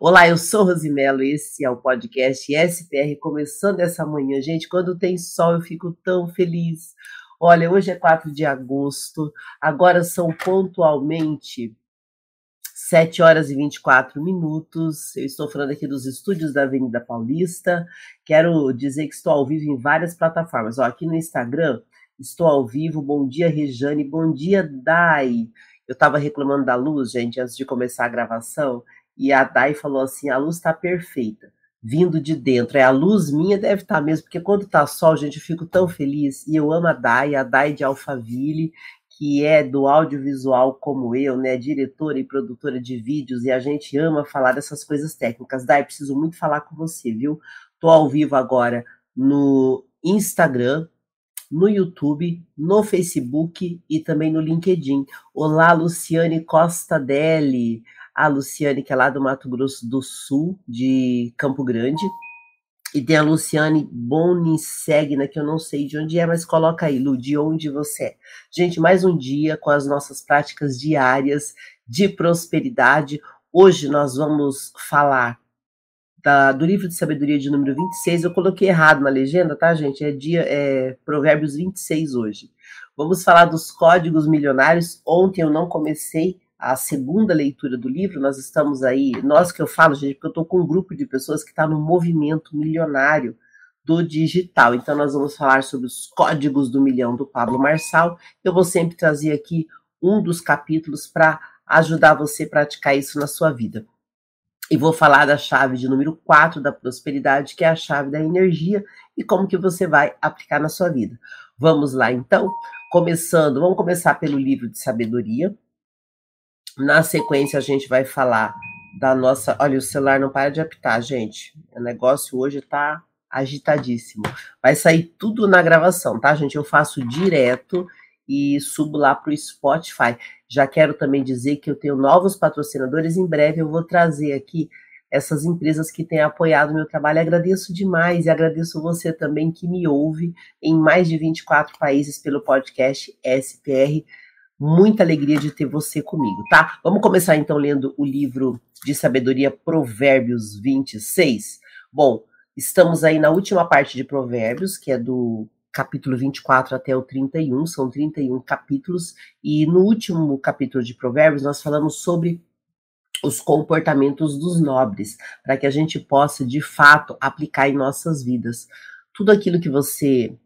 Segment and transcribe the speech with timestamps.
[0.00, 4.40] Olá, eu sou Rosimelo, esse é o podcast SPR, começando essa manhã.
[4.40, 6.94] Gente, quando tem sol eu fico tão feliz.
[7.40, 11.76] Olha, hoje é 4 de agosto, agora são pontualmente
[12.76, 15.16] 7 horas e 24 minutos.
[15.16, 17.84] Eu estou falando aqui dos estúdios da Avenida Paulista.
[18.24, 20.78] Quero dizer que estou ao vivo em várias plataformas.
[20.78, 21.82] Ó, aqui no Instagram,
[22.20, 23.02] estou ao vivo.
[23.02, 24.04] Bom dia, Rejane.
[24.04, 25.48] Bom dia, Dai.
[25.88, 28.84] Eu estava reclamando da luz, gente, antes de começar a gravação,
[29.18, 31.52] e a Dai falou assim: a luz está perfeita,
[31.82, 32.78] vindo de dentro.
[32.78, 35.66] É a luz minha, deve estar tá mesmo, porque quando tá sol, gente, eu fico
[35.66, 36.46] tão feliz.
[36.46, 38.72] E eu amo a Dai, a Dai de Alphaville,
[39.10, 43.98] que é do audiovisual como eu, né, diretora e produtora de vídeos, e a gente
[43.98, 45.66] ama falar dessas coisas técnicas.
[45.66, 47.40] Dai, preciso muito falar com você, viu?
[47.80, 48.84] Tô ao vivo agora
[49.16, 50.86] no Instagram,
[51.50, 55.04] no YouTube, no Facebook e também no LinkedIn.
[55.34, 57.82] Olá, Luciane Costa Deli.
[58.18, 62.02] A Luciane, que é lá do Mato Grosso do Sul, de Campo Grande.
[62.92, 66.98] E tem a Luciane Bonissegna, que eu não sei de onde é, mas coloca aí,
[66.98, 68.16] Lu, de onde você é.
[68.50, 71.54] Gente, mais um dia com as nossas práticas diárias
[71.86, 73.20] de prosperidade.
[73.52, 75.38] Hoje nós vamos falar
[76.20, 78.24] da, do livro de sabedoria de número 26.
[78.24, 80.02] Eu coloquei errado na legenda, tá, gente?
[80.02, 82.50] É dia é Provérbios 26 hoje.
[82.96, 85.00] Vamos falar dos códigos milionários.
[85.06, 88.20] Ontem eu não comecei a segunda leitura do livro.
[88.20, 91.06] Nós estamos aí, nós que eu falo, gente, porque eu estou com um grupo de
[91.06, 93.36] pessoas que está no movimento milionário
[93.84, 94.74] do digital.
[94.74, 98.18] Então nós vamos falar sobre os códigos do milhão do Pablo Marçal.
[98.42, 99.66] Eu vou sempre trazer aqui
[100.02, 103.86] um dos capítulos para ajudar você a praticar isso na sua vida.
[104.70, 108.20] E vou falar da chave de número 4 da prosperidade, que é a chave da
[108.20, 108.84] energia
[109.16, 111.18] e como que você vai aplicar na sua vida.
[111.56, 112.52] Vamos lá então,
[112.90, 115.56] começando, vamos começar pelo livro de sabedoria.
[116.78, 118.54] Na sequência a gente vai falar
[119.00, 121.52] da nossa, olha, o celular não para de apitar, gente.
[121.74, 124.22] O negócio hoje tá agitadíssimo.
[124.62, 126.54] Vai sair tudo na gravação, tá, gente?
[126.54, 127.84] Eu faço direto
[128.28, 130.16] e subo lá para o Spotify.
[130.48, 133.16] Já quero também dizer que eu tenho novos patrocinadores.
[133.16, 134.70] Em breve eu vou trazer aqui
[135.10, 137.20] essas empresas que têm apoiado meu trabalho.
[137.20, 140.32] Agradeço demais e agradeço você também que me ouve
[140.62, 144.04] em mais de 24 países pelo podcast SPR.
[144.60, 146.80] Muita alegria de ter você comigo, tá?
[146.82, 151.60] Vamos começar então lendo o livro de sabedoria Provérbios 26.
[151.92, 152.24] Bom,
[152.56, 157.66] estamos aí na última parte de Provérbios, que é do capítulo 24 até o 31,
[157.66, 159.14] são 31 capítulos,
[159.44, 162.42] e no último capítulo de Provérbios nós falamos sobre
[163.22, 168.66] os comportamentos dos nobres, para que a gente possa de fato aplicar em nossas vidas.
[169.14, 170.36] Tudo aquilo que você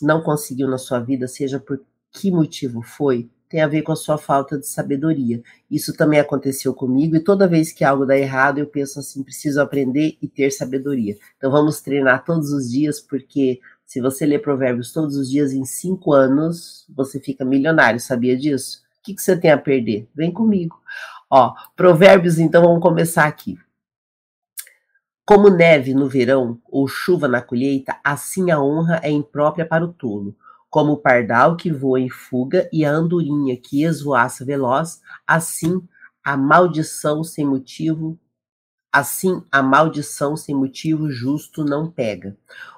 [0.00, 3.96] não conseguiu na sua vida, seja por que motivo foi, tem a ver com a
[3.96, 5.42] sua falta de sabedoria.
[5.70, 9.60] Isso também aconteceu comigo e toda vez que algo dá errado, eu penso assim, preciso
[9.60, 11.16] aprender e ter sabedoria.
[11.36, 15.64] Então vamos treinar todos os dias, porque se você ler provérbios todos os dias em
[15.64, 18.82] cinco anos, você fica milionário, sabia disso?
[18.98, 20.06] O que, que você tem a perder?
[20.14, 20.78] Vem comigo.
[21.30, 23.58] Ó, provérbios, então, vamos começar aqui.
[25.24, 29.92] Como neve no verão ou chuva na colheita, assim a honra é imprópria para o
[29.92, 30.34] tolo.
[30.70, 35.82] Como o pardal que voa em fuga e a andorinha que esvoaça veloz, assim
[36.22, 38.18] a maldição sem motivo,
[38.92, 42.36] assim a maldição sem motivo justo não pega.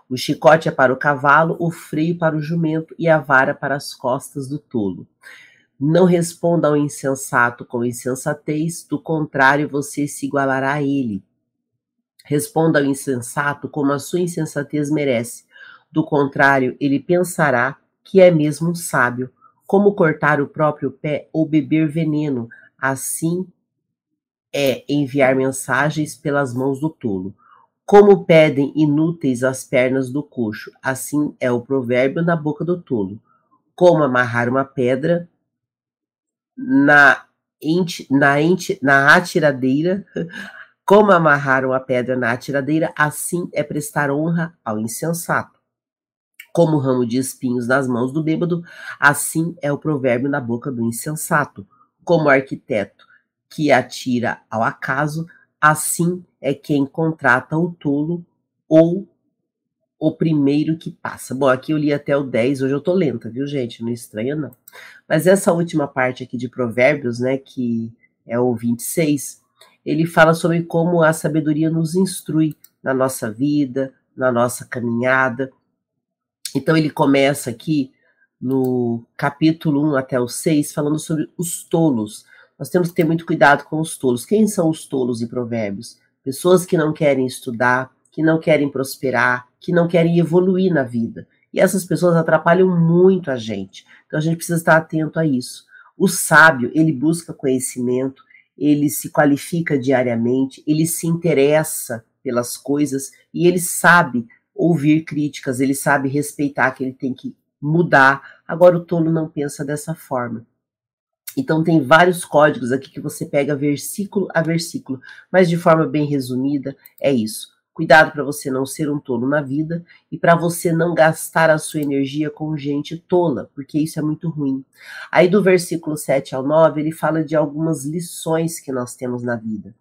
[0.09, 3.77] O chicote é para o cavalo, o freio para o jumento e a vara para
[3.77, 5.07] as costas do tolo.
[5.79, 11.25] Não responda ao insensato com insensatez, do contrário você se igualará a ele.
[12.25, 15.45] Responda ao insensato como a sua insensatez merece,
[15.91, 19.31] do contrário ele pensará que é mesmo um sábio.
[19.67, 23.47] Como cortar o próprio pé ou beber veneno, assim
[24.53, 27.35] é enviar mensagens pelas mãos do tolo.
[27.87, 33.21] Como pedem inúteis as pernas do coxo, assim é o provérbio na boca do tolo.
[33.75, 35.29] Como amarrar uma pedra
[36.57, 37.25] na,
[37.63, 40.05] enti, na, enti, na atiradeira,
[40.85, 45.60] como amarrar uma pedra na atiradeira, assim é prestar honra ao insensato.
[46.53, 48.63] Como ramo de espinhos nas mãos do bêbado,
[48.99, 51.67] assim é o provérbio na boca do insensato.
[52.05, 53.07] Como arquiteto
[53.49, 55.27] que atira ao acaso,
[55.61, 58.25] assim é quem contrata o tolo
[58.69, 59.09] ou
[59.99, 61.35] o primeiro que passa.
[61.35, 63.83] Bom, aqui eu li até o 10, hoje eu tô lenta, viu, gente?
[63.83, 64.51] Não estranha, não.
[65.07, 67.93] Mas essa última parte aqui de Provérbios, né, que
[68.27, 69.43] é o 26,
[69.85, 75.53] ele fala sobre como a sabedoria nos instrui na nossa vida, na nossa caminhada.
[76.55, 77.93] Então ele começa aqui
[78.41, 82.25] no capítulo 1 até o 6 falando sobre os tolos.
[82.59, 84.25] Nós temos que ter muito cuidado com os tolos.
[84.25, 85.99] Quem são os tolos em Provérbios?
[86.23, 91.27] pessoas que não querem estudar, que não querem prosperar, que não querem evoluir na vida.
[91.53, 93.85] E essas pessoas atrapalham muito a gente.
[94.07, 95.65] Então a gente precisa estar atento a isso.
[95.97, 98.23] O sábio, ele busca conhecimento,
[98.57, 104.27] ele se qualifica diariamente, ele se interessa pelas coisas e ele sabe
[104.61, 108.41] ouvir críticas, ele sabe respeitar que ele tem que mudar.
[108.47, 110.47] Agora o tolo não pensa dessa forma.
[111.37, 116.05] Então tem vários códigos aqui que você pega versículo a versículo, mas de forma bem
[116.07, 117.49] resumida é isso.
[117.73, 121.57] Cuidado para você não ser um tolo na vida e para você não gastar a
[121.57, 124.63] sua energia com gente tola, porque isso é muito ruim.
[125.11, 129.37] Aí do versículo 7 ao 9, ele fala de algumas lições que nós temos na
[129.37, 129.75] vida.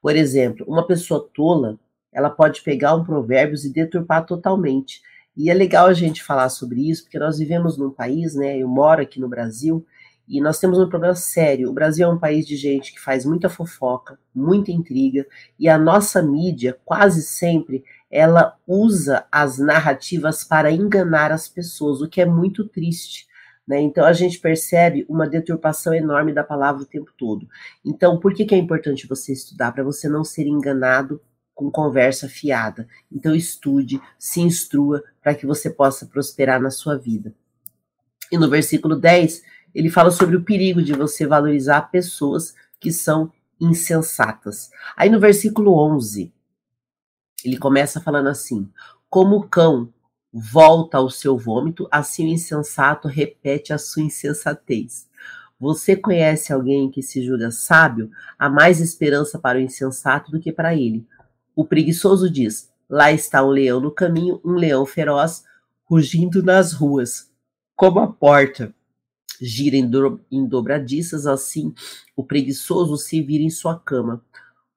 [0.00, 1.78] Por exemplo, uma pessoa tola,
[2.12, 5.00] ela pode pegar um provérbios e deturpar totalmente.
[5.36, 8.58] E é legal a gente falar sobre isso, porque nós vivemos num país, né?
[8.58, 9.86] Eu moro aqui no Brasil,
[10.28, 11.68] e nós temos um problema sério.
[11.68, 15.26] O Brasil é um país de gente que faz muita fofoca, muita intriga,
[15.58, 22.08] e a nossa mídia, quase sempre, ela usa as narrativas para enganar as pessoas, o
[22.08, 23.26] que é muito triste.
[23.66, 23.80] Né?
[23.80, 27.48] Então a gente percebe uma deturpação enorme da palavra o tempo todo.
[27.84, 29.72] Então, por que, que é importante você estudar?
[29.72, 31.20] Para você não ser enganado
[31.60, 32.88] com conversa fiada.
[33.12, 37.34] Então, estude, se instrua para que você possa prosperar na sua vida.
[38.32, 39.42] E no versículo 10,
[39.74, 43.30] ele fala sobre o perigo de você valorizar pessoas que são
[43.60, 44.70] insensatas.
[44.96, 46.32] Aí no versículo 11,
[47.44, 48.66] ele começa falando assim:
[49.10, 49.92] Como o cão
[50.32, 55.06] volta ao seu vômito, assim o insensato repete a sua insensatez.
[55.58, 58.10] Você conhece alguém que se julga sábio?
[58.38, 61.06] Há mais esperança para o insensato do que para ele.
[61.60, 65.44] O preguiçoso diz: Lá está um leão no caminho, um leão feroz,
[65.84, 67.30] rugindo nas ruas,
[67.76, 68.74] como a porta
[69.38, 71.74] gira em dobradiças, assim
[72.16, 74.24] o preguiçoso se vira em sua cama.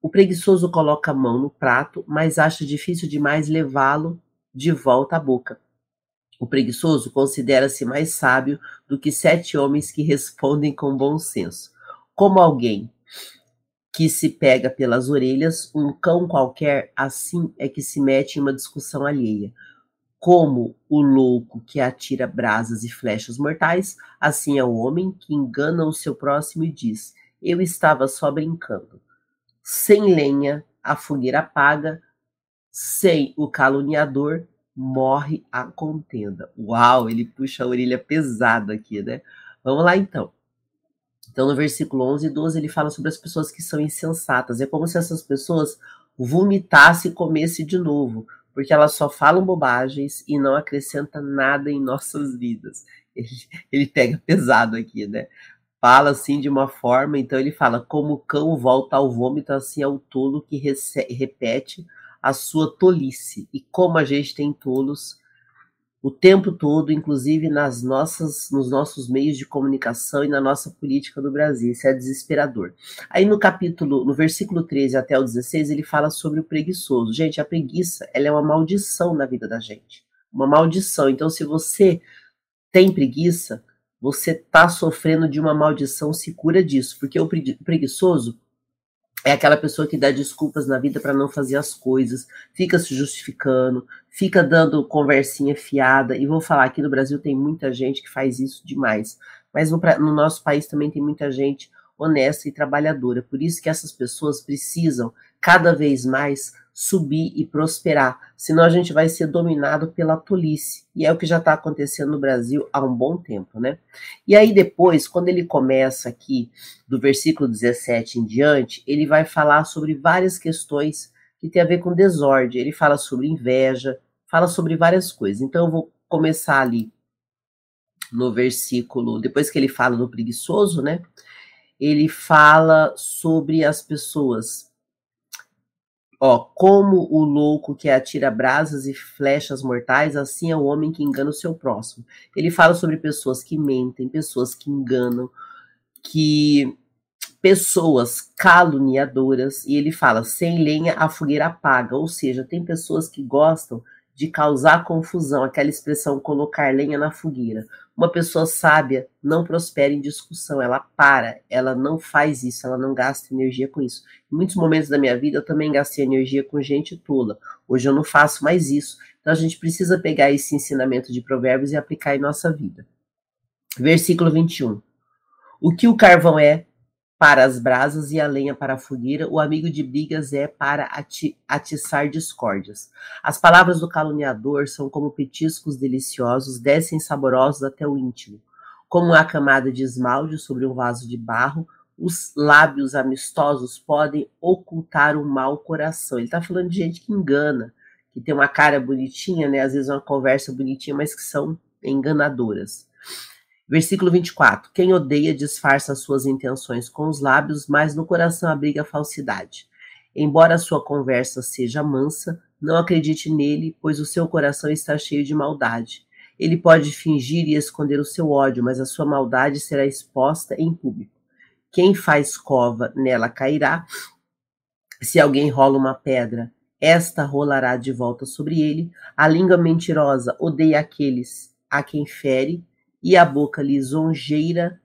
[0.01, 4.21] O preguiçoso coloca a mão no prato, mas acha difícil demais levá-lo
[4.53, 5.61] de volta à boca.
[6.37, 8.59] O preguiçoso considera-se mais sábio
[8.89, 11.71] do que sete homens que respondem com bom senso.
[12.13, 12.91] Como alguém
[13.93, 18.53] que se pega pelas orelhas, um cão qualquer, assim é que se mete em uma
[18.53, 19.53] discussão alheia.
[20.19, 25.85] Como o louco que atira brasas e flechas mortais, assim é o homem que engana
[25.85, 28.99] o seu próximo e diz: Eu estava só brincando.
[29.61, 32.01] Sem lenha, a fogueira apaga,
[32.71, 36.51] sem o caluniador, morre a contenda.
[36.57, 39.21] Uau, ele puxa a orelha pesada aqui, né?
[39.63, 40.31] Vamos lá então.
[41.33, 44.61] Então, no versículo 11 e 12, ele fala sobre as pessoas que são insensatas.
[44.61, 45.77] É como se essas pessoas
[46.17, 51.81] vomitassem e comessem de novo porque elas só falam bobagens e não acrescentam nada em
[51.81, 52.85] nossas vidas.
[53.15, 53.29] Ele,
[53.71, 55.27] ele pega pesado aqui, né?
[55.79, 59.83] Fala assim de uma forma, então ele fala: como o cão volta ao vômito, assim
[59.83, 61.85] é o tolo que repete
[62.19, 63.47] a sua tolice.
[63.53, 65.19] E como a gente tem tolos
[66.03, 71.21] o tempo todo, inclusive nas nossas, nos nossos meios de comunicação e na nossa política
[71.21, 71.71] do Brasil.
[71.71, 72.73] Isso é desesperador.
[73.09, 77.13] Aí no capítulo, no versículo 13 até o 16, ele fala sobre o preguiçoso.
[77.13, 80.03] Gente, a preguiça, ela é uma maldição na vida da gente.
[80.31, 81.09] Uma maldição.
[81.09, 82.01] Então, se você
[82.69, 83.63] tem preguiça,
[84.01, 87.29] você está sofrendo de uma maldição, se cura disso, porque o
[87.63, 88.37] preguiçoso
[89.23, 92.93] é aquela pessoa que dá desculpas na vida para não fazer as coisas, fica se
[92.93, 96.17] justificando, fica dando conversinha fiada.
[96.17, 99.17] E vou falar aqui no Brasil tem muita gente que faz isso demais,
[99.53, 103.21] mas no, no nosso país também tem muita gente honesta e trabalhadora.
[103.21, 105.13] Por isso que essas pessoas precisam
[105.43, 110.85] cada vez mais subir e prosperar, senão a gente vai ser dominado pela tolice.
[110.95, 113.77] E é o que já está acontecendo no Brasil há um bom tempo, né?
[114.25, 116.49] E aí depois, quando ele começa aqui
[116.87, 121.79] do versículo 17 em diante, ele vai falar sobre várias questões que tem a ver
[121.79, 122.61] com desordem.
[122.61, 125.41] Ele fala sobre inveja, fala sobre várias coisas.
[125.41, 126.89] Então eu vou começar ali
[128.13, 131.01] no versículo, depois que ele fala do preguiçoso, né?
[131.77, 134.72] Ele fala sobre as pessoas
[136.25, 141.03] Ó, como o louco que atira brasas e flechas mortais, assim é o homem que
[141.03, 142.05] engana o seu próximo.
[142.33, 145.29] Ele fala sobre pessoas que mentem, pessoas que enganam,
[146.01, 146.77] que
[147.41, 153.21] pessoas caluniadoras, e ele fala: sem lenha a fogueira apaga, ou seja, tem pessoas que
[153.21, 153.83] gostam
[154.15, 157.65] de causar confusão, aquela expressão colocar lenha na fogueira.
[157.95, 162.93] Uma pessoa sábia não prospera em discussão, ela para, ela não faz isso, ela não
[162.93, 164.03] gasta energia com isso.
[164.31, 167.37] Em muitos momentos da minha vida eu também gastei energia com gente tola.
[167.67, 168.97] Hoje eu não faço mais isso.
[169.21, 172.85] Então a gente precisa pegar esse ensinamento de Provérbios e aplicar em nossa vida.
[173.77, 174.81] Versículo 21.
[175.61, 176.65] O que o carvão é
[177.23, 180.87] para as brasas e a lenha para a fogueira, o amigo de brigas é para
[180.87, 182.91] ati atiçar discórdias.
[183.23, 188.41] As palavras do caluniador são como petiscos deliciosos, descem saborosos até o íntimo.
[188.89, 191.65] Como uma camada de esmalte sobre um vaso de barro,
[191.97, 196.17] os lábios amistosos podem ocultar o mau coração.
[196.17, 197.73] Ele está falando de gente que engana,
[198.13, 199.61] que tem uma cara bonitinha, né?
[199.61, 202.85] Às vezes uma conversa bonitinha, mas que são enganadoras.
[203.67, 208.85] Versículo 24: Quem odeia disfarça suas intenções com os lábios, mas no coração abriga a
[208.85, 209.67] falsidade.
[210.15, 215.33] Embora sua conversa seja mansa, não acredite nele, pois o seu coração está cheio de
[215.33, 216.05] maldade.
[216.37, 220.73] Ele pode fingir e esconder o seu ódio, mas a sua maldade será exposta em
[220.73, 221.13] público.
[221.71, 223.85] Quem faz cova, nela cairá.
[225.01, 228.91] Se alguém rola uma pedra, esta rolará de volta sobre ele.
[229.15, 232.63] A língua mentirosa odeia aqueles a quem fere
[233.03, 234.79] e a boca lisonjeira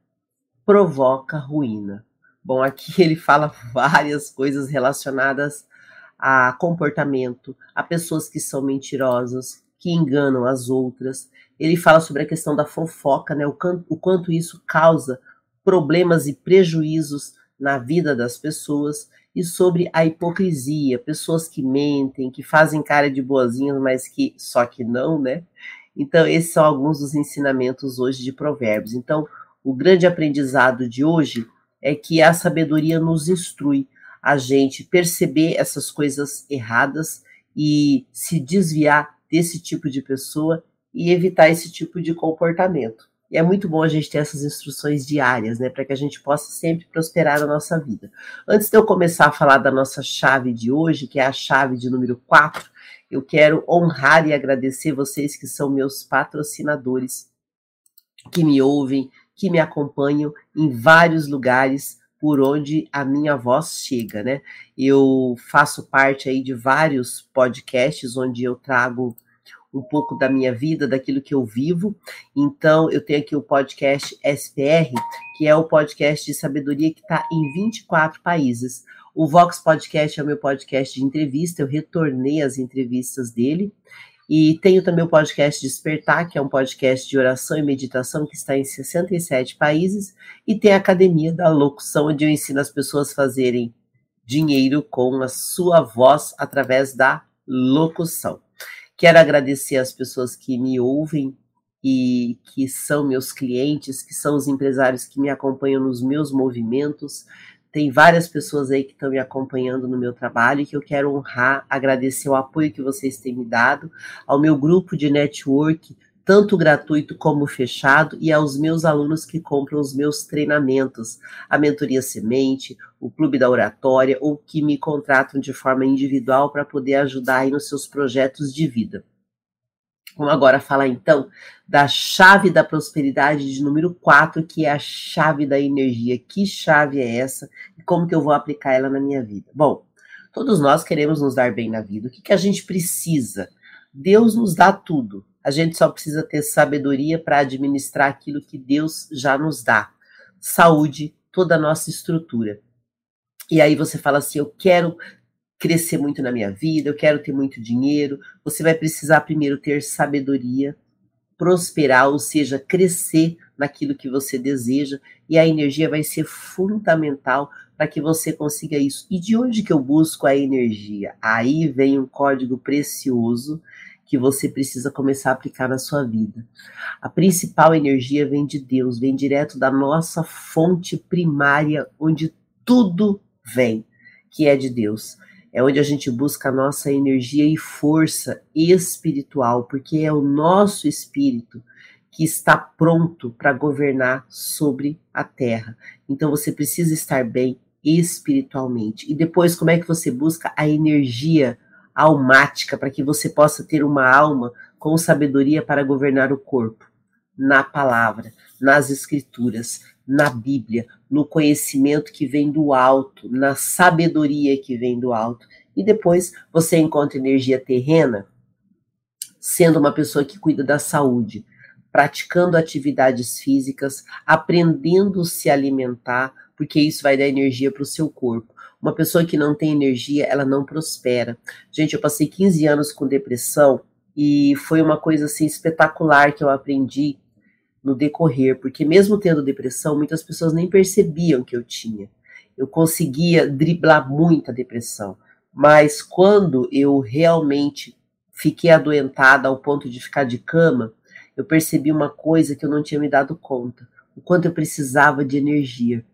[0.66, 2.04] provoca ruína.
[2.44, 5.66] Bom, aqui ele fala várias coisas relacionadas
[6.18, 11.30] a comportamento, a pessoas que são mentirosas, que enganam as outras.
[11.58, 13.46] Ele fala sobre a questão da fofoca, né?
[13.46, 13.56] O,
[13.88, 15.20] o quanto isso causa
[15.64, 22.42] problemas e prejuízos na vida das pessoas e sobre a hipocrisia, pessoas que mentem, que
[22.42, 25.44] fazem cara de boazinhas, mas que só que não, né?
[25.98, 28.94] Então, esses são alguns dos ensinamentos hoje de Provérbios.
[28.94, 29.26] Então,
[29.64, 31.44] o grande aprendizado de hoje
[31.82, 33.88] é que a sabedoria nos instrui
[34.22, 37.22] a gente perceber essas coisas erradas
[37.56, 40.64] e se desviar desse tipo de pessoa
[40.94, 43.08] e evitar esse tipo de comportamento.
[43.30, 46.20] E é muito bom a gente ter essas instruções diárias, né, para que a gente
[46.20, 48.10] possa sempre prosperar na nossa vida.
[48.46, 51.76] Antes de eu começar a falar da nossa chave de hoje, que é a chave
[51.76, 52.70] de número 4,
[53.10, 57.30] eu quero honrar e agradecer vocês que são meus patrocinadores,
[58.30, 64.22] que me ouvem, que me acompanham em vários lugares por onde a minha voz chega,
[64.22, 64.42] né?
[64.76, 69.16] Eu faço parte aí de vários podcasts onde eu trago
[69.72, 71.94] um pouco da minha vida, daquilo que eu vivo.
[72.34, 74.92] Então, eu tenho aqui o podcast SPR,
[75.36, 78.84] que é o podcast de sabedoria que está em 24 países.
[79.14, 83.72] O Vox Podcast é o meu podcast de entrevista, eu retornei as entrevistas dele.
[84.28, 88.36] E tenho também o podcast Despertar, que é um podcast de oração e meditação que
[88.36, 90.14] está em 67 países.
[90.46, 93.74] E tem a Academia da Locução, onde eu ensino as pessoas a fazerem
[94.26, 98.40] dinheiro com a sua voz através da locução.
[98.98, 101.34] Quero agradecer as pessoas que me ouvem
[101.82, 107.24] e que são meus clientes, que são os empresários que me acompanham nos meus movimentos.
[107.78, 111.14] Tem várias pessoas aí que estão me acompanhando no meu trabalho e que eu quero
[111.14, 113.88] honrar, agradecer o apoio que vocês têm me dado,
[114.26, 119.78] ao meu grupo de network, tanto gratuito como fechado, e aos meus alunos que compram
[119.78, 125.52] os meus treinamentos, a mentoria semente, o clube da oratória, ou que me contratam de
[125.52, 129.04] forma individual para poder ajudar aí nos seus projetos de vida.
[130.18, 131.30] Vamos agora falar então
[131.66, 136.18] da chave da prosperidade de número 4, que é a chave da energia.
[136.18, 137.48] Que chave é essa
[137.78, 139.48] e como que eu vou aplicar ela na minha vida?
[139.54, 139.86] Bom,
[140.32, 142.08] todos nós queremos nos dar bem na vida.
[142.08, 143.48] O que, que a gente precisa?
[143.94, 145.24] Deus nos dá tudo.
[145.44, 149.92] A gente só precisa ter sabedoria para administrar aquilo que Deus já nos dá.
[150.40, 152.60] Saúde, toda a nossa estrutura.
[153.48, 154.96] E aí você fala assim: eu quero
[155.58, 158.20] crescer muito na minha vida, eu quero ter muito dinheiro.
[158.44, 160.76] Você vai precisar primeiro ter sabedoria,
[161.36, 167.88] prosperar, ou seja, crescer naquilo que você deseja, e a energia vai ser fundamental para
[167.88, 169.06] que você consiga isso.
[169.10, 171.14] E de onde que eu busco a energia?
[171.20, 173.60] Aí vem um código precioso
[174.06, 176.46] que você precisa começar a aplicar na sua vida.
[177.00, 182.34] A principal energia vem de Deus, vem direto da nossa fonte primária, onde
[182.64, 183.84] tudo vem,
[184.30, 185.18] que é de Deus
[185.52, 190.86] é onde a gente busca a nossa energia e força espiritual, porque é o nosso
[190.86, 191.62] espírito
[192.10, 195.76] que está pronto para governar sobre a terra.
[196.08, 199.10] Então você precisa estar bem espiritualmente.
[199.10, 201.58] E depois, como é que você busca a energia
[201.94, 206.86] almática para que você possa ter uma alma com sabedoria para governar o corpo?
[207.36, 214.74] Na palavra, nas escrituras, na Bíblia, no conhecimento que vem do alto, na sabedoria que
[214.78, 215.46] vem do alto.
[215.76, 218.26] E depois você encontra energia terrena,
[219.38, 221.44] sendo uma pessoa que cuida da saúde,
[221.92, 228.54] praticando atividades físicas, aprendendo se alimentar, porque isso vai dar energia para o seu corpo.
[228.80, 231.36] Uma pessoa que não tem energia, ela não prospera.
[231.70, 233.82] Gente, eu passei 15 anos com depressão
[234.16, 237.18] e foi uma coisa assim espetacular que eu aprendi
[237.82, 242.08] no decorrer, porque mesmo tendo depressão, muitas pessoas nem percebiam que eu tinha.
[242.56, 245.16] eu conseguia driblar muita depressão.
[245.52, 247.96] Mas quando eu realmente
[248.32, 250.92] fiquei adoentada ao ponto de ficar de cama,
[251.36, 255.24] eu percebi uma coisa que eu não tinha me dado conta: o quanto eu precisava
[255.24, 256.04] de energia.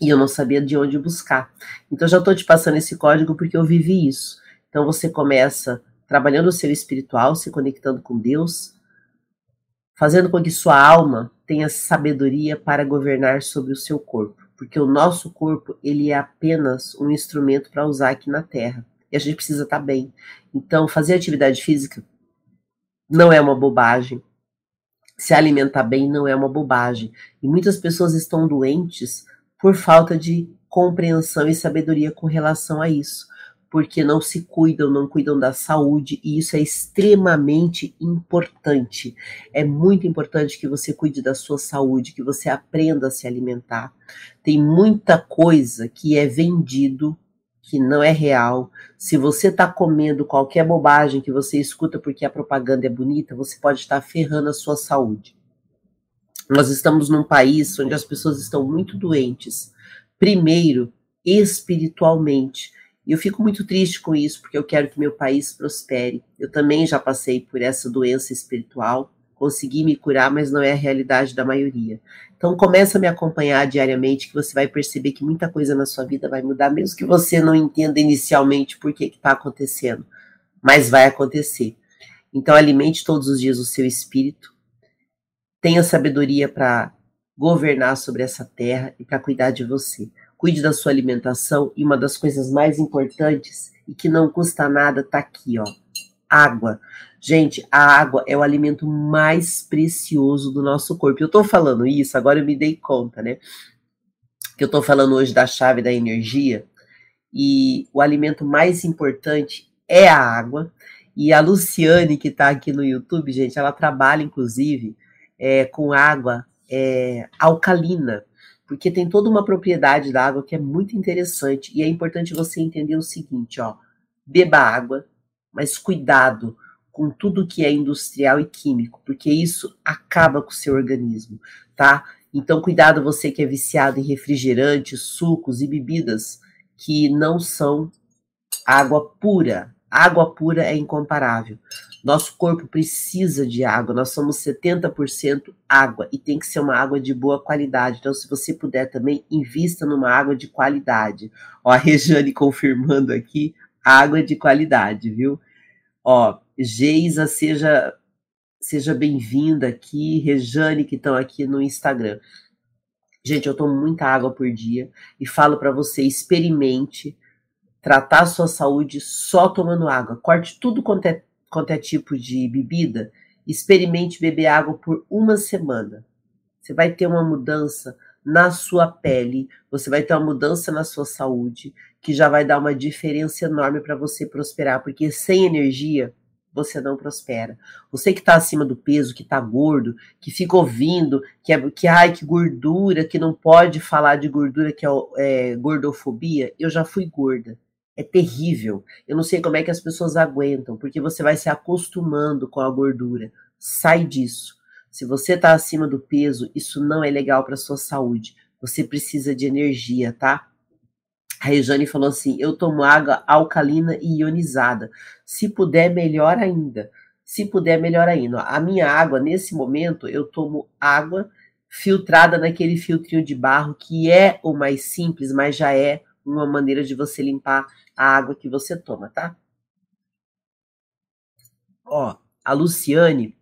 [0.00, 1.52] E eu não sabia de onde buscar.
[1.90, 4.38] Então, já estou te passando esse código porque eu vivi isso.
[4.68, 8.74] Então, você começa trabalhando o seu espiritual, se conectando com Deus,
[9.98, 14.86] fazendo com que sua alma tenha sabedoria para governar sobre o seu corpo, porque o
[14.86, 19.34] nosso corpo ele é apenas um instrumento para usar aqui na Terra e a gente
[19.34, 20.14] precisa estar tá bem.
[20.54, 22.00] Então, fazer atividade física
[23.10, 24.22] não é uma bobagem.
[25.16, 27.10] Se alimentar bem não é uma bobagem.
[27.42, 29.26] E muitas pessoas estão doentes
[29.58, 33.26] por falta de compreensão e sabedoria com relação a isso
[33.70, 39.14] porque não se cuidam, não cuidam da saúde, e isso é extremamente importante.
[39.52, 43.92] É muito importante que você cuide da sua saúde, que você aprenda a se alimentar.
[44.42, 47.16] Tem muita coisa que é vendido
[47.60, 48.70] que não é real.
[48.96, 53.58] Se você está comendo qualquer bobagem que você escuta porque a propaganda é bonita, você
[53.60, 55.36] pode estar ferrando a sua saúde.
[56.48, 59.70] Nós estamos num país onde as pessoas estão muito doentes.
[60.18, 60.90] Primeiro,
[61.22, 62.72] espiritualmente
[63.08, 66.22] e eu fico muito triste com isso, porque eu quero que meu país prospere.
[66.38, 70.74] Eu também já passei por essa doença espiritual, consegui me curar, mas não é a
[70.74, 71.98] realidade da maioria.
[72.36, 76.04] Então começa a me acompanhar diariamente que você vai perceber que muita coisa na sua
[76.04, 80.04] vida vai mudar, mesmo que você não entenda inicialmente por que está acontecendo,
[80.60, 81.78] mas vai acontecer.
[82.30, 84.52] Então alimente todos os dias o seu espírito,
[85.62, 86.92] tenha sabedoria para
[87.38, 91.98] governar sobre essa terra e para cuidar de você cuide da sua alimentação e uma
[91.98, 95.64] das coisas mais importantes e que não custa nada tá aqui, ó.
[96.30, 96.80] Água.
[97.20, 101.20] Gente, a água é o alimento mais precioso do nosso corpo.
[101.20, 103.38] Eu tô falando isso, agora eu me dei conta, né?
[104.56, 106.64] Que eu tô falando hoje da chave da energia
[107.32, 110.72] e o alimento mais importante é a água.
[111.16, 114.96] E a Luciane, que tá aqui no YouTube, gente, ela trabalha, inclusive,
[115.36, 118.24] é, com água é, alcalina
[118.68, 122.60] porque tem toda uma propriedade da água que é muito interessante e é importante você
[122.60, 123.76] entender o seguinte, ó,
[124.26, 125.06] beba água,
[125.50, 126.54] mas cuidado
[126.92, 131.40] com tudo que é industrial e químico, porque isso acaba com o seu organismo,
[131.74, 132.04] tá?
[132.32, 136.40] Então cuidado você que é viciado em refrigerantes, sucos e bebidas
[136.76, 137.90] que não são
[138.66, 139.74] água pura.
[139.90, 141.58] Água pura é incomparável.
[142.08, 146.98] Nosso corpo precisa de água, nós somos 70% água e tem que ser uma água
[146.98, 147.98] de boa qualidade.
[147.98, 151.30] Então, se você puder também, invista numa água de qualidade.
[151.62, 155.38] Ó, a Rejane confirmando aqui, água de qualidade, viu?
[156.02, 157.92] Ó, Geisa, seja,
[158.58, 162.18] seja bem-vinda aqui, Rejane, que estão aqui no Instagram.
[163.22, 164.90] Gente, eu tomo muita água por dia
[165.20, 167.18] e falo para você, experimente
[167.82, 170.16] tratar a sua saúde só tomando água.
[170.16, 173.10] Corte tudo quanto é quanto é tipo de bebida,
[173.46, 176.04] experimente beber água por uma semana.
[176.60, 181.06] Você vai ter uma mudança na sua pele, você vai ter uma mudança na sua
[181.06, 186.14] saúde, que já vai dar uma diferença enorme para você prosperar, porque sem energia
[186.52, 187.58] você não prospera.
[187.90, 191.86] Você que está acima do peso, que está gordo, que fica ouvindo que é que
[191.86, 196.84] ai que gordura, que não pode falar de gordura que é, é gordofobia, eu já
[196.84, 197.58] fui gorda
[197.98, 198.84] é terrível.
[199.08, 202.60] Eu não sei como é que as pessoas aguentam, porque você vai se acostumando com
[202.60, 203.32] a gordura.
[203.58, 204.56] Sai disso.
[204.88, 208.36] Se você está acima do peso, isso não é legal para sua saúde.
[208.60, 210.46] Você precisa de energia, tá?
[211.40, 214.90] A Rejane falou assim: eu tomo água alcalina e ionizada.
[215.26, 216.92] Se puder, melhor ainda.
[217.24, 218.42] Se puder, melhor ainda.
[218.42, 221.28] A minha água, nesse momento, eu tomo água
[221.68, 226.84] filtrada naquele filtrinho de barro, que é o mais simples, mas já é uma maneira
[226.84, 229.36] de você limpar a água que você toma, tá?
[231.84, 233.36] Ó, a Luciane,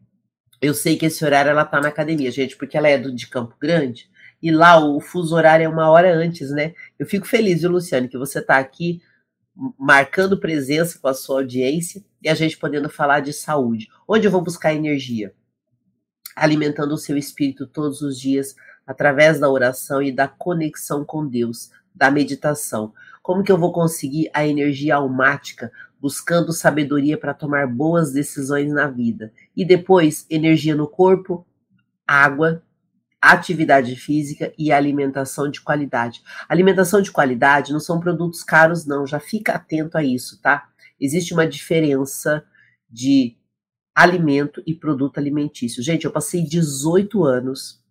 [0.60, 3.26] eu sei que esse horário ela tá na academia, gente, porque ela é do, de
[3.26, 4.10] Campo Grande
[4.42, 6.74] e lá o fuso horário é uma hora antes, né?
[6.98, 9.02] Eu fico feliz, viu, Luciane, que você tá aqui
[9.78, 13.88] marcando presença com a sua audiência e a gente podendo falar de saúde.
[14.06, 15.34] Onde eu vou buscar energia?
[16.34, 18.54] Alimentando o seu espírito todos os dias
[18.86, 22.92] através da oração e da conexão com Deus, da meditação.
[23.22, 28.86] Como que eu vou conseguir a energia almática buscando sabedoria para tomar boas decisões na
[28.86, 29.32] vida?
[29.56, 31.44] E depois, energia no corpo,
[32.06, 32.62] água,
[33.20, 36.22] atividade física e alimentação de qualidade.
[36.48, 39.06] Alimentação de qualidade não são produtos caros, não.
[39.06, 40.68] Já fica atento a isso, tá?
[41.00, 42.44] Existe uma diferença
[42.88, 43.36] de
[43.94, 45.82] alimento e produto alimentício.
[45.82, 47.82] Gente, eu passei 18 anos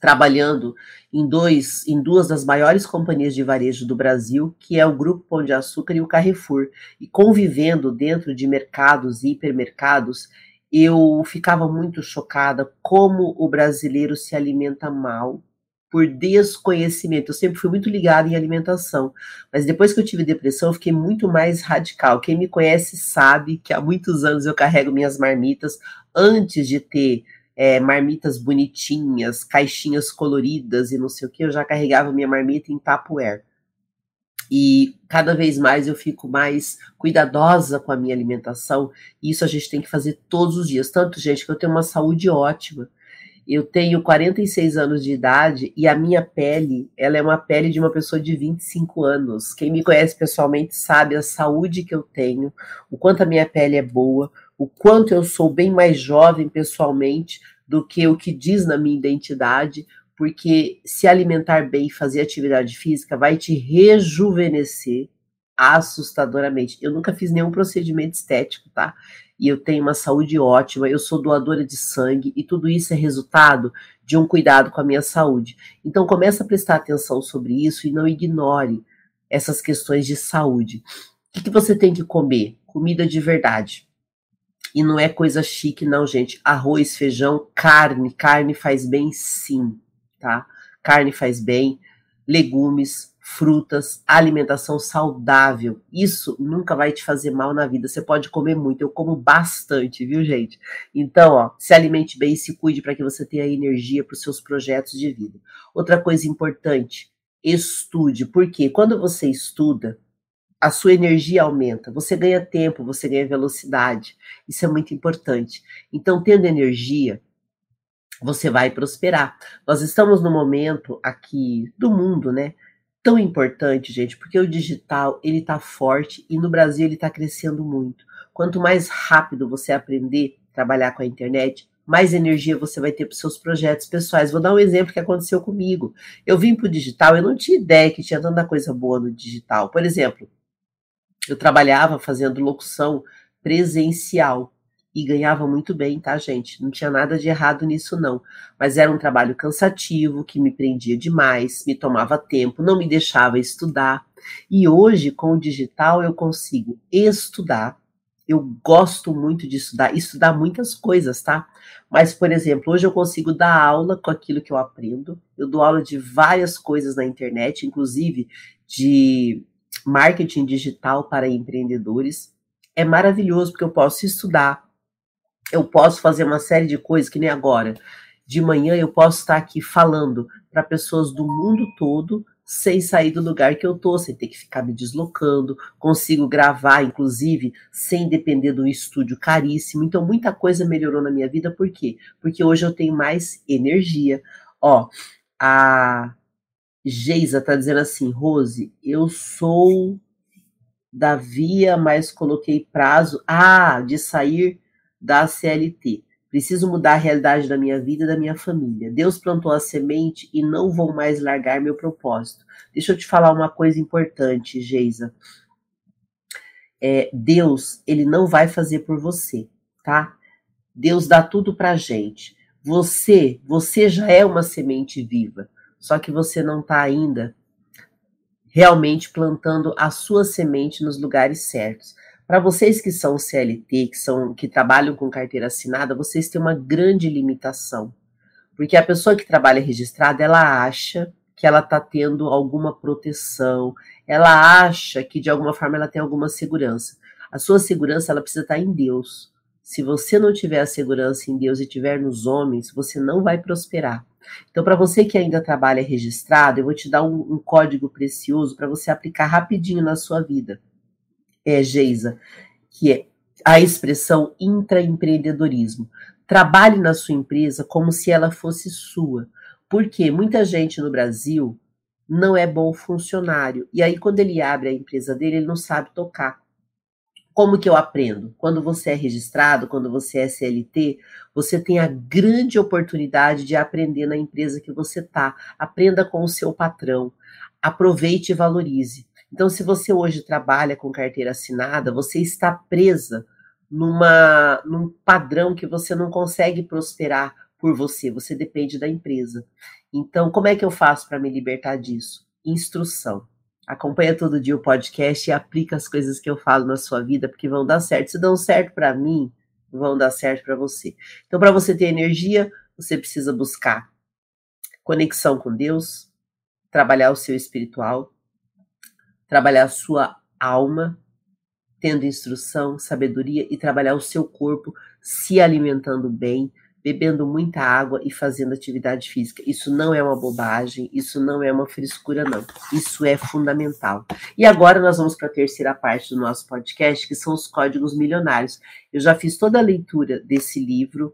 [0.00, 0.74] trabalhando
[1.12, 5.24] em, dois, em duas das maiores companhias de varejo do Brasil, que é o Grupo
[5.28, 6.68] Pão de Açúcar e o Carrefour,
[7.00, 10.28] e convivendo dentro de mercados e hipermercados,
[10.70, 15.42] eu ficava muito chocada como o brasileiro se alimenta mal
[15.90, 17.30] por desconhecimento.
[17.30, 19.14] Eu sempre fui muito ligada em alimentação,
[19.52, 22.20] mas depois que eu tive depressão, eu fiquei muito mais radical.
[22.20, 25.78] Quem me conhece sabe que há muitos anos eu carrego minhas marmitas
[26.14, 27.24] antes de ter
[27.56, 32.70] é, marmitas bonitinhas, caixinhas coloridas e não sei o que, eu já carregava minha marmita
[32.70, 33.42] em Tupperware.
[34.50, 38.90] E cada vez mais eu fico mais cuidadosa com a minha alimentação.
[39.22, 40.90] E isso a gente tem que fazer todos os dias.
[40.90, 42.88] Tanto, gente, que eu tenho uma saúde ótima.
[43.46, 47.78] Eu tenho 46 anos de idade e a minha pele, ela é uma pele de
[47.78, 49.54] uma pessoa de 25 anos.
[49.54, 52.52] Quem me conhece pessoalmente sabe a saúde que eu tenho,
[52.90, 57.40] o quanto a minha pele é boa, o quanto eu sou bem mais jovem pessoalmente
[57.66, 62.76] do que o que diz na minha identidade, porque se alimentar bem e fazer atividade
[62.76, 65.08] física vai te rejuvenescer
[65.56, 66.78] assustadoramente.
[66.80, 68.94] Eu nunca fiz nenhum procedimento estético, tá?
[69.38, 72.96] E eu tenho uma saúde ótima, eu sou doadora de sangue e tudo isso é
[72.96, 73.72] resultado
[74.04, 75.56] de um cuidado com a minha saúde.
[75.84, 78.82] Então começa a prestar atenção sobre isso e não ignore
[79.28, 80.82] essas questões de saúde.
[81.28, 82.56] O que, que você tem que comer?
[82.64, 83.86] Comida de verdade.
[84.76, 86.40] E não é coisa chique, não, gente.
[86.44, 88.12] Arroz, feijão, carne.
[88.12, 89.80] Carne faz bem, sim
[90.18, 90.46] tá?
[90.82, 91.78] Carne faz bem,
[92.26, 95.80] legumes, frutas, alimentação saudável.
[95.92, 97.88] Isso nunca vai te fazer mal na vida.
[97.88, 100.58] Você pode comer muito, eu como bastante, viu, gente?
[100.94, 104.22] Então, ó, se alimente bem e se cuide para que você tenha energia para os
[104.22, 105.40] seus projetos de vida.
[105.74, 107.10] Outra coisa importante,
[107.42, 109.98] estude, porque quando você estuda,
[110.60, 114.16] a sua energia aumenta, você ganha tempo, você ganha velocidade.
[114.48, 115.62] Isso é muito importante.
[115.92, 117.20] Então, tendo energia,
[118.20, 119.36] você vai prosperar.
[119.66, 122.54] Nós estamos no momento aqui do mundo, né?
[123.02, 127.62] Tão importante, gente, porque o digital ele tá forte e no Brasil ele tá crescendo
[127.64, 128.04] muito.
[128.32, 133.04] Quanto mais rápido você aprender a trabalhar com a internet, mais energia você vai ter
[133.04, 134.32] para os seus projetos pessoais.
[134.32, 135.94] Vou dar um exemplo que aconteceu comigo.
[136.26, 139.12] Eu vim para o digital, eu não tinha ideia que tinha tanta coisa boa no
[139.12, 139.70] digital.
[139.70, 140.28] Por exemplo,
[141.28, 143.02] eu trabalhava fazendo locução
[143.42, 144.52] presencial
[144.96, 146.62] e ganhava muito bem, tá, gente?
[146.62, 148.22] Não tinha nada de errado nisso, não.
[148.58, 153.38] Mas era um trabalho cansativo, que me prendia demais, me tomava tempo, não me deixava
[153.38, 154.06] estudar.
[154.50, 157.78] E hoje, com o digital, eu consigo estudar.
[158.26, 161.46] Eu gosto muito de estudar, estudar muitas coisas, tá?
[161.90, 165.20] Mas, por exemplo, hoje eu consigo dar aula com aquilo que eu aprendo.
[165.36, 168.28] Eu dou aula de várias coisas na internet, inclusive
[168.66, 169.44] de
[169.86, 172.34] marketing digital para empreendedores.
[172.74, 174.64] É maravilhoso porque eu posso estudar,
[175.52, 177.74] eu posso fazer uma série de coisas que nem agora.
[178.26, 183.20] De manhã eu posso estar aqui falando para pessoas do mundo todo sem sair do
[183.20, 188.52] lugar que eu tô, sem ter que ficar me deslocando, consigo gravar, inclusive, sem depender
[188.52, 189.82] de um estúdio caríssimo.
[189.82, 191.96] Então, muita coisa melhorou na minha vida, por quê?
[192.20, 194.22] Porque hoje eu tenho mais energia.
[194.60, 194.88] Ó,
[195.40, 196.14] a
[196.88, 199.98] Geisa tá dizendo assim, Rose, eu sou
[200.92, 204.60] da via, mas coloquei prazo, ah, de sair
[205.00, 206.04] da CLT.
[206.30, 208.90] Preciso mudar a realidade da minha vida e da minha família.
[208.92, 212.44] Deus plantou a semente e não vou mais largar meu propósito.
[212.72, 215.12] Deixa eu te falar uma coisa importante, Geisa.
[216.80, 219.48] É, Deus, ele não vai fazer por você,
[219.82, 220.16] tá?
[220.72, 222.36] Deus dá tudo pra gente.
[222.62, 227.34] Você, você já é uma semente viva, só que você não tá ainda
[228.56, 231.94] realmente plantando a sua semente nos lugares certos.
[232.26, 236.54] Para vocês que são CLT, que são que trabalham com carteira assinada, vocês têm uma
[236.54, 237.94] grande limitação.
[238.56, 243.74] Porque a pessoa que trabalha registrada, ela acha que ela está tendo alguma proteção,
[244.06, 246.96] ela acha que de alguma forma ela tem alguma segurança.
[247.30, 249.30] A sua segurança ela precisa estar tá em Deus.
[249.62, 253.36] Se você não tiver a segurança em Deus e tiver nos homens, você não vai
[253.36, 254.06] prosperar.
[254.50, 258.56] Então, para você que ainda trabalha registrado, eu vou te dar um, um código precioso
[258.56, 260.60] para você aplicar rapidinho na sua vida
[261.46, 262.18] é, Geisa,
[262.68, 263.06] que é
[263.44, 265.88] a expressão intraempreendedorismo.
[266.26, 269.28] Trabalhe na sua empresa como se ela fosse sua.
[269.68, 271.58] Porque muita gente no Brasil
[272.08, 273.68] não é bom funcionário.
[273.72, 276.40] E aí, quando ele abre a empresa dele, ele não sabe tocar.
[277.36, 278.34] Como que eu aprendo?
[278.38, 280.96] Quando você é registrado, quando você é CLT,
[281.34, 285.36] você tem a grande oportunidade de aprender na empresa que você está.
[285.58, 287.12] Aprenda com o seu patrão.
[287.60, 289.06] Aproveite e valorize.
[289.30, 293.26] Então, se você hoje trabalha com carteira assinada, você está presa
[293.70, 299.46] numa, num padrão que você não consegue prosperar, por você, você depende da empresa.
[299.92, 302.26] Então, como é que eu faço para me libertar disso?
[302.42, 303.28] Instrução.
[303.66, 307.28] Acompanha todo dia o podcast e aplica as coisas que eu falo na sua vida,
[307.28, 308.12] porque vão dar certo.
[308.12, 309.32] Se dão certo para mim,
[309.72, 310.94] vão dar certo para você.
[311.26, 313.90] Então, para você ter energia, você precisa buscar
[314.84, 316.08] conexão com Deus,
[316.70, 318.14] trabalhar o seu espiritual,
[319.26, 320.96] trabalhar a sua alma,
[321.80, 326.52] tendo instrução, sabedoria e trabalhar o seu corpo, se alimentando bem,
[326.86, 329.42] bebendo muita água e fazendo atividade física.
[329.44, 332.44] Isso não é uma bobagem, isso não é uma frescura, não.
[332.72, 334.06] Isso é fundamental.
[334.38, 337.98] E agora nós vamos para a terceira parte do nosso podcast, que são os códigos
[337.98, 338.60] milionários.
[338.92, 341.12] Eu já fiz toda a leitura desse livro.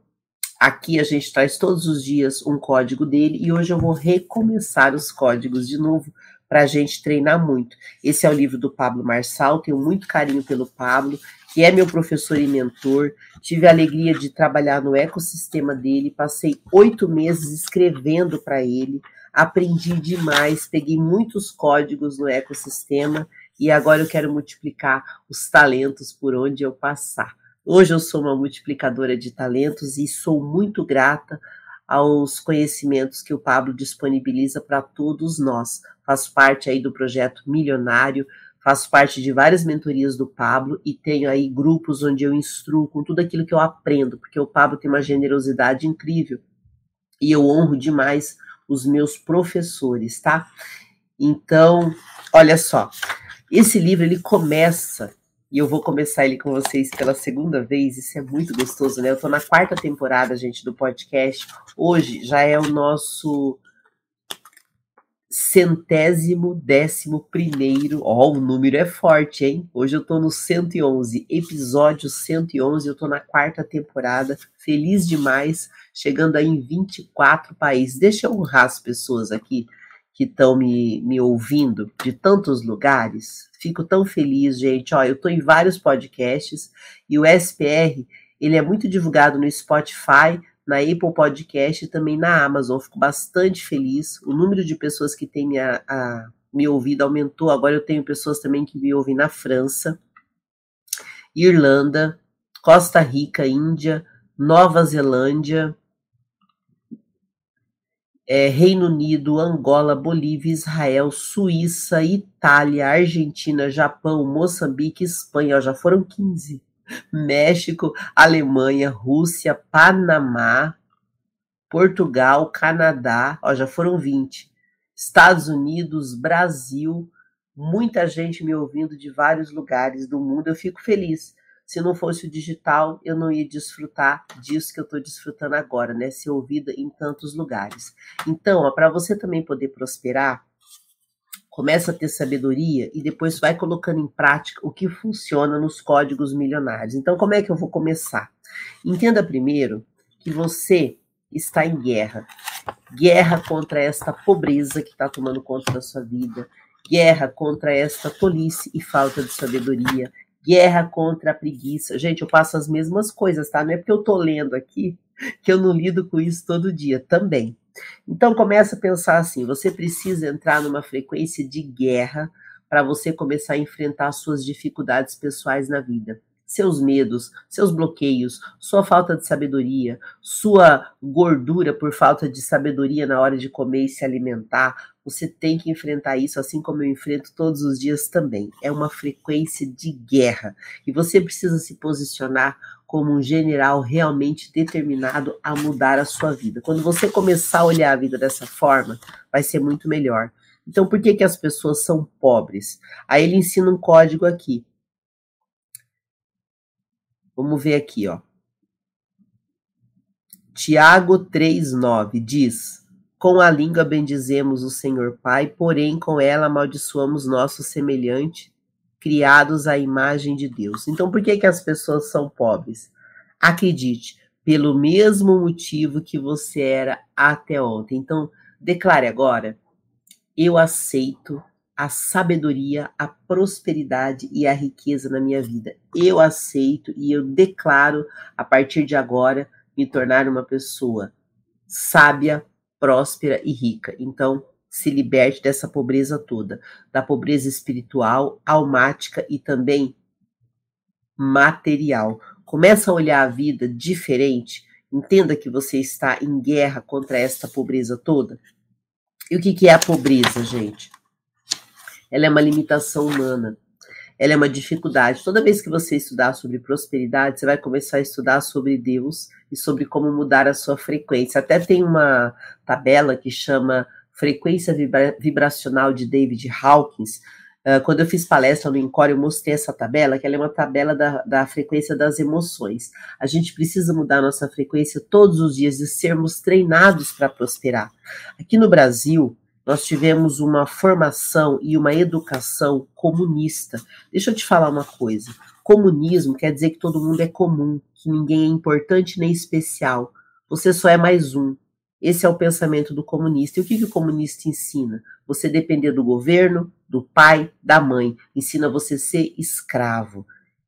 [0.60, 4.94] Aqui a gente traz todos os dias um código dele e hoje eu vou recomeçar
[4.94, 6.12] os códigos de novo
[6.50, 7.78] para a gente treinar muito.
[8.04, 11.18] Esse é o livro do Pablo Marçal, tenho muito carinho pelo Pablo,
[11.52, 13.12] que é meu professor e mentor.
[13.40, 19.00] Tive a alegria de trabalhar no ecossistema dele, passei oito meses escrevendo para ele,
[19.32, 26.34] aprendi demais, peguei muitos códigos no ecossistema e agora eu quero multiplicar os talentos por
[26.34, 27.34] onde eu passar.
[27.64, 31.38] Hoje eu sou uma multiplicadora de talentos e sou muito grata
[31.86, 38.26] aos conhecimentos que o Pablo disponibiliza para todos nós faço parte aí do projeto Milionário,
[38.62, 43.02] faço parte de várias mentorias do Pablo e tenho aí grupos onde eu instruo com
[43.02, 46.38] tudo aquilo que eu aprendo, porque o Pablo tem uma generosidade incrível
[47.20, 48.36] e eu honro demais
[48.68, 50.48] os meus professores, tá?
[51.18, 51.94] Então,
[52.32, 52.90] olha só,
[53.50, 55.14] esse livro ele começa
[55.50, 59.10] e eu vou começar ele com vocês pela segunda vez, isso é muito gostoso, né?
[59.10, 61.46] Eu tô na quarta temporada, gente, do podcast.
[61.76, 63.58] Hoje já é o nosso
[65.32, 68.00] centésimo décimo primeiro.
[68.02, 69.68] Ó, oh, o número é forte, hein?
[69.72, 76.36] Hoje eu tô no 111, episódio 111, eu tô na quarta temporada, feliz demais, chegando
[76.36, 77.98] aí em 24 países.
[77.98, 79.66] Deixa eu honrar as pessoas aqui
[80.12, 83.48] que estão me, me ouvindo de tantos lugares.
[83.58, 84.94] Fico tão feliz, gente.
[84.94, 86.70] Ó, eu tô em vários podcasts
[87.08, 88.06] e o SPR,
[88.38, 92.78] ele é muito divulgado no Spotify, na Apple Podcast e também na Amazon.
[92.78, 94.20] Fico bastante feliz.
[94.22, 97.50] O número de pessoas que têm me, a, a, me ouvido aumentou.
[97.50, 99.98] Agora eu tenho pessoas também que me ouvem na França,
[101.34, 102.18] Irlanda,
[102.62, 104.04] Costa Rica, Índia,
[104.38, 105.76] Nova Zelândia,
[108.26, 115.56] é, Reino Unido, Angola, Bolívia, Israel, Suíça, Itália, Argentina, Japão, Moçambique, Espanha.
[115.56, 116.62] Ó, já foram 15.
[117.12, 120.76] México, Alemanha, Rússia, Panamá,
[121.68, 124.52] Portugal, Canadá, ó, já foram 20.
[124.94, 127.10] Estados Unidos, Brasil,
[127.56, 130.48] muita gente me ouvindo de vários lugares do mundo.
[130.48, 131.34] Eu fico feliz.
[131.64, 135.94] Se não fosse o digital, eu não ia desfrutar disso que eu estou desfrutando agora,
[135.94, 136.10] né?
[136.10, 137.94] Ser ouvida em tantos lugares.
[138.26, 140.44] Então, para você também poder prosperar,
[141.52, 146.32] começa a ter sabedoria e depois vai colocando em prática o que funciona nos códigos
[146.32, 146.94] milionários.
[146.94, 148.30] Então, como é que eu vou começar?
[148.82, 149.84] Entenda primeiro
[150.18, 150.96] que você
[151.30, 152.26] está em guerra.
[152.96, 156.48] Guerra contra esta pobreza que está tomando conta da sua vida.
[156.88, 160.10] Guerra contra esta tolice e falta de sabedoria.
[160.42, 161.98] Guerra contra a preguiça.
[161.98, 163.62] Gente, eu passo as mesmas coisas, tá?
[163.62, 164.98] Não é porque eu tô lendo aqui
[165.42, 167.54] que eu não lido com isso todo dia também.
[168.06, 172.30] Então começa a pensar assim, você precisa entrar numa frequência de guerra
[172.68, 176.20] para você começar a enfrentar suas dificuldades pessoais na vida.
[176.46, 183.20] Seus medos, seus bloqueios, sua falta de sabedoria, sua gordura por falta de sabedoria na
[183.20, 187.32] hora de comer e se alimentar, você tem que enfrentar isso assim como eu enfrento
[187.34, 188.50] todos os dias também.
[188.62, 195.34] É uma frequência de guerra e você precisa se posicionar como um general realmente determinado
[195.42, 196.60] a mudar a sua vida.
[196.60, 199.00] Quando você começar a olhar a vida dessa forma,
[199.32, 200.30] vai ser muito melhor.
[200.66, 202.78] Então, por que, que as pessoas são pobres?
[203.08, 204.64] Aí ele ensina um código aqui.
[207.34, 208.20] Vamos ver aqui, ó.
[210.54, 212.81] Tiago 3,9 diz:
[213.22, 218.52] Com a língua bendizemos o Senhor Pai, porém com ela amaldiçoamos nosso semelhante
[218.98, 220.88] criados à imagem de Deus.
[220.88, 222.90] Então, por que, que as pessoas são pobres?
[223.38, 227.96] Acredite, pelo mesmo motivo que você era até ontem.
[227.96, 228.28] Então,
[228.60, 229.56] declare agora:
[230.36, 231.40] eu aceito
[231.76, 235.76] a sabedoria, a prosperidade e a riqueza na minha vida.
[235.94, 238.04] Eu aceito e eu declaro
[238.36, 241.12] a partir de agora me tornar uma pessoa
[241.68, 242.44] sábia,
[242.82, 243.94] próspera e rica.
[243.96, 249.94] Então, se liberte dessa pobreza toda, da pobreza espiritual, almática e também
[251.16, 252.20] material.
[252.44, 257.96] Começa a olhar a vida diferente Entenda que você está em guerra contra esta pobreza
[257.96, 258.38] toda.
[259.30, 260.90] E o que, que é a pobreza, gente?
[262.10, 263.56] Ela é uma limitação humana.
[264.22, 265.24] Ela é uma dificuldade.
[265.24, 269.56] Toda vez que você estudar sobre prosperidade, você vai começar a estudar sobre Deus e
[269.56, 271.40] sobre como mudar a sua frequência.
[271.40, 272.32] Até tem uma
[272.64, 277.20] tabela que chama Frequência Vibra Vibracional de David Hawkins,
[277.64, 280.48] Uh, quando eu fiz palestra no Encore, eu mostrei essa tabela, que ela é uma
[280.48, 282.90] tabela da, da frequência das emoções.
[283.20, 287.92] A gente precisa mudar a nossa frequência todos os dias e sermos treinados para prosperar.
[288.36, 293.80] Aqui no Brasil, nós tivemos uma formação e uma educação comunista.
[294.10, 295.32] Deixa eu te falar uma coisa.
[295.62, 300.12] Comunismo quer dizer que todo mundo é comum, que ninguém é importante nem especial.
[300.48, 301.56] Você só é mais um.
[302.00, 303.60] Esse é o pensamento do comunista.
[303.60, 305.02] E o que, que o comunista ensina?
[305.24, 308.16] Você depender do governo, do pai, da mãe.
[308.34, 310.26] Ensina você ser escravo.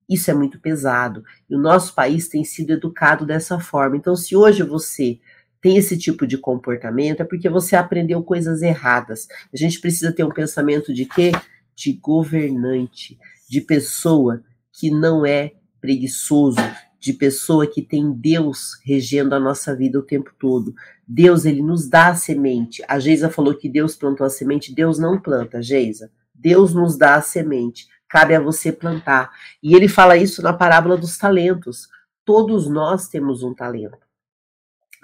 [0.08, 1.24] Isso é muito pesado.
[1.50, 3.96] E o nosso país tem sido educado dessa forma.
[3.96, 5.18] Então, se hoje você
[5.64, 9.26] tem esse tipo de comportamento, é porque você aprendeu coisas erradas.
[9.50, 11.32] A gente precisa ter um pensamento de quê?
[11.74, 16.60] De governante, de pessoa que não é preguiçoso,
[17.00, 20.74] de pessoa que tem Deus regendo a nossa vida o tempo todo.
[21.08, 22.84] Deus, ele nos dá a semente.
[22.86, 26.10] A Geisa falou que Deus plantou a semente, Deus não planta, Geisa.
[26.34, 27.86] Deus nos dá a semente.
[28.06, 29.30] Cabe a você plantar.
[29.62, 31.88] E ele fala isso na parábola dos talentos.
[32.22, 34.03] Todos nós temos um talento.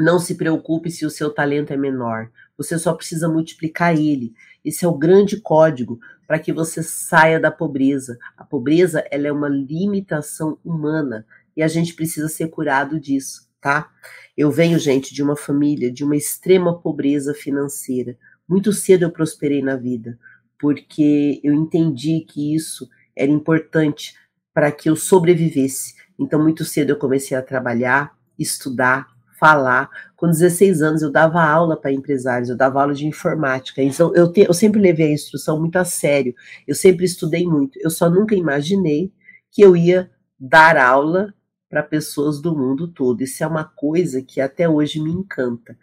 [0.00, 2.30] Não se preocupe se o seu talento é menor.
[2.56, 4.32] Você só precisa multiplicar ele.
[4.64, 8.18] Esse é o grande código para que você saia da pobreza.
[8.34, 13.90] A pobreza ela é uma limitação humana e a gente precisa ser curado disso, tá?
[14.34, 18.16] Eu venho, gente, de uma família de uma extrema pobreza financeira.
[18.48, 20.18] Muito cedo eu prosperei na vida,
[20.58, 24.14] porque eu entendi que isso era importante
[24.54, 25.94] para que eu sobrevivesse.
[26.18, 29.09] Então, muito cedo eu comecei a trabalhar, estudar,
[29.40, 29.88] falar.
[30.14, 33.82] Com 16 anos, eu dava aula para empresários, eu dava aula de informática.
[33.82, 36.34] Então, eu, te, eu sempre levei a instrução muito a sério,
[36.68, 37.78] eu sempre estudei muito.
[37.82, 39.10] Eu só nunca imaginei
[39.50, 41.32] que eu ia dar aula
[41.70, 43.22] para pessoas do mundo todo.
[43.22, 45.76] Isso é uma coisa que até hoje me encanta.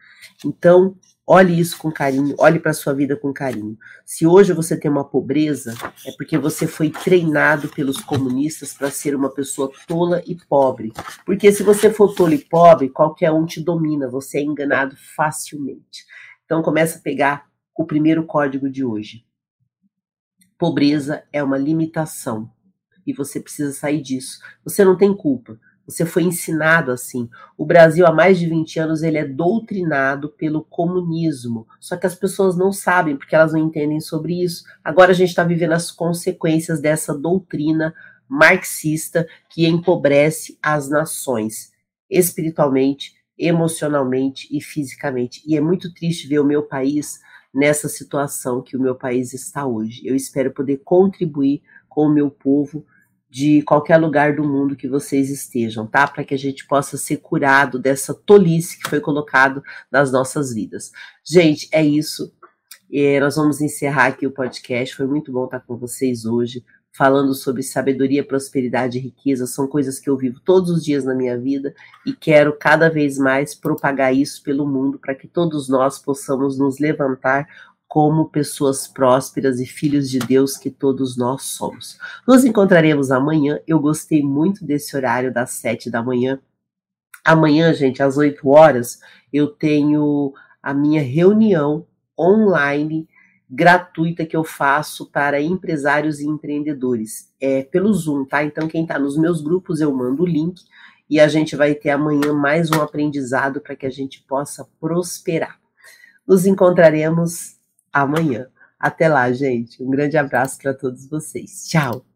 [0.46, 0.96] Então,
[1.28, 3.78] olhe isso com carinho, olhe para sua vida com carinho.
[4.06, 9.13] Se hoje você tem uma pobreza, é porque você foi treinado pelos comunistas para ser
[9.13, 10.94] uma pessoa tola e pobre.
[11.26, 16.06] Porque se você for tola e pobre, qualquer um te domina, você é enganado facilmente.
[16.46, 19.26] Então, começa a pegar o primeiro código de hoje.
[20.58, 22.50] Pobreza é uma limitação
[23.06, 24.40] e você precisa sair disso.
[24.63, 25.60] Você não tem culpa.
[25.88, 27.30] Você foi ensinado assim.
[27.58, 31.65] O Brasil, há mais de 20 anos, ele é doutrinado pelo comunismo.
[31.80, 34.65] Só que as pessoas não sabem, porque elas não entendem sobre isso.
[34.84, 37.93] Agora a gente está vivendo as consequências dessa doutrina
[38.28, 41.71] marxista que empobrece as nações,
[42.10, 45.41] espiritualmente, emocionalmente e fisicamente.
[45.47, 47.21] E é muito triste ver o meu país
[47.54, 50.02] nessa situação que o meu país está hoje.
[50.06, 52.86] Eu espero poder contribuir com o meu povo
[53.30, 56.08] de qualquer lugar do mundo que vocês estejam, tá?
[56.08, 59.62] Para que a gente possa ser curado dessa tolice que foi colocado
[59.92, 60.92] nas nossas vidas.
[61.26, 62.32] Gente, é isso.
[63.20, 64.96] Nós vamos encerrar aqui o podcast.
[64.96, 66.63] Foi muito bom estar com vocês hoje,
[66.94, 69.46] falando sobre sabedoria, prosperidade e riqueza.
[69.46, 73.18] São coisas que eu vivo todos os dias na minha vida e quero cada vez
[73.18, 77.46] mais propagar isso pelo mundo para que todos nós possamos nos levantar
[77.88, 81.97] como pessoas prósperas e filhos de Deus que todos nós somos.
[82.28, 83.60] Nos encontraremos amanhã.
[83.65, 86.39] Eu gostei muito desse horário das sete da manhã.
[87.23, 89.00] Amanhã, gente, às oito horas,
[89.32, 91.86] eu tenho a minha reunião
[92.19, 93.08] online
[93.50, 97.32] gratuita que eu faço para empresários e empreendedores.
[97.39, 98.43] É pelo Zoom, tá?
[98.43, 100.62] Então, quem está nos meus grupos, eu mando o link
[101.10, 105.58] e a gente vai ter amanhã mais um aprendizado para que a gente possa prosperar.
[106.28, 107.57] Nos encontraremos
[108.02, 108.48] amanhã.
[108.80, 109.84] Até lá, gente.
[109.84, 111.68] Um grande abraço para todos vocês.
[111.68, 112.07] Tchau.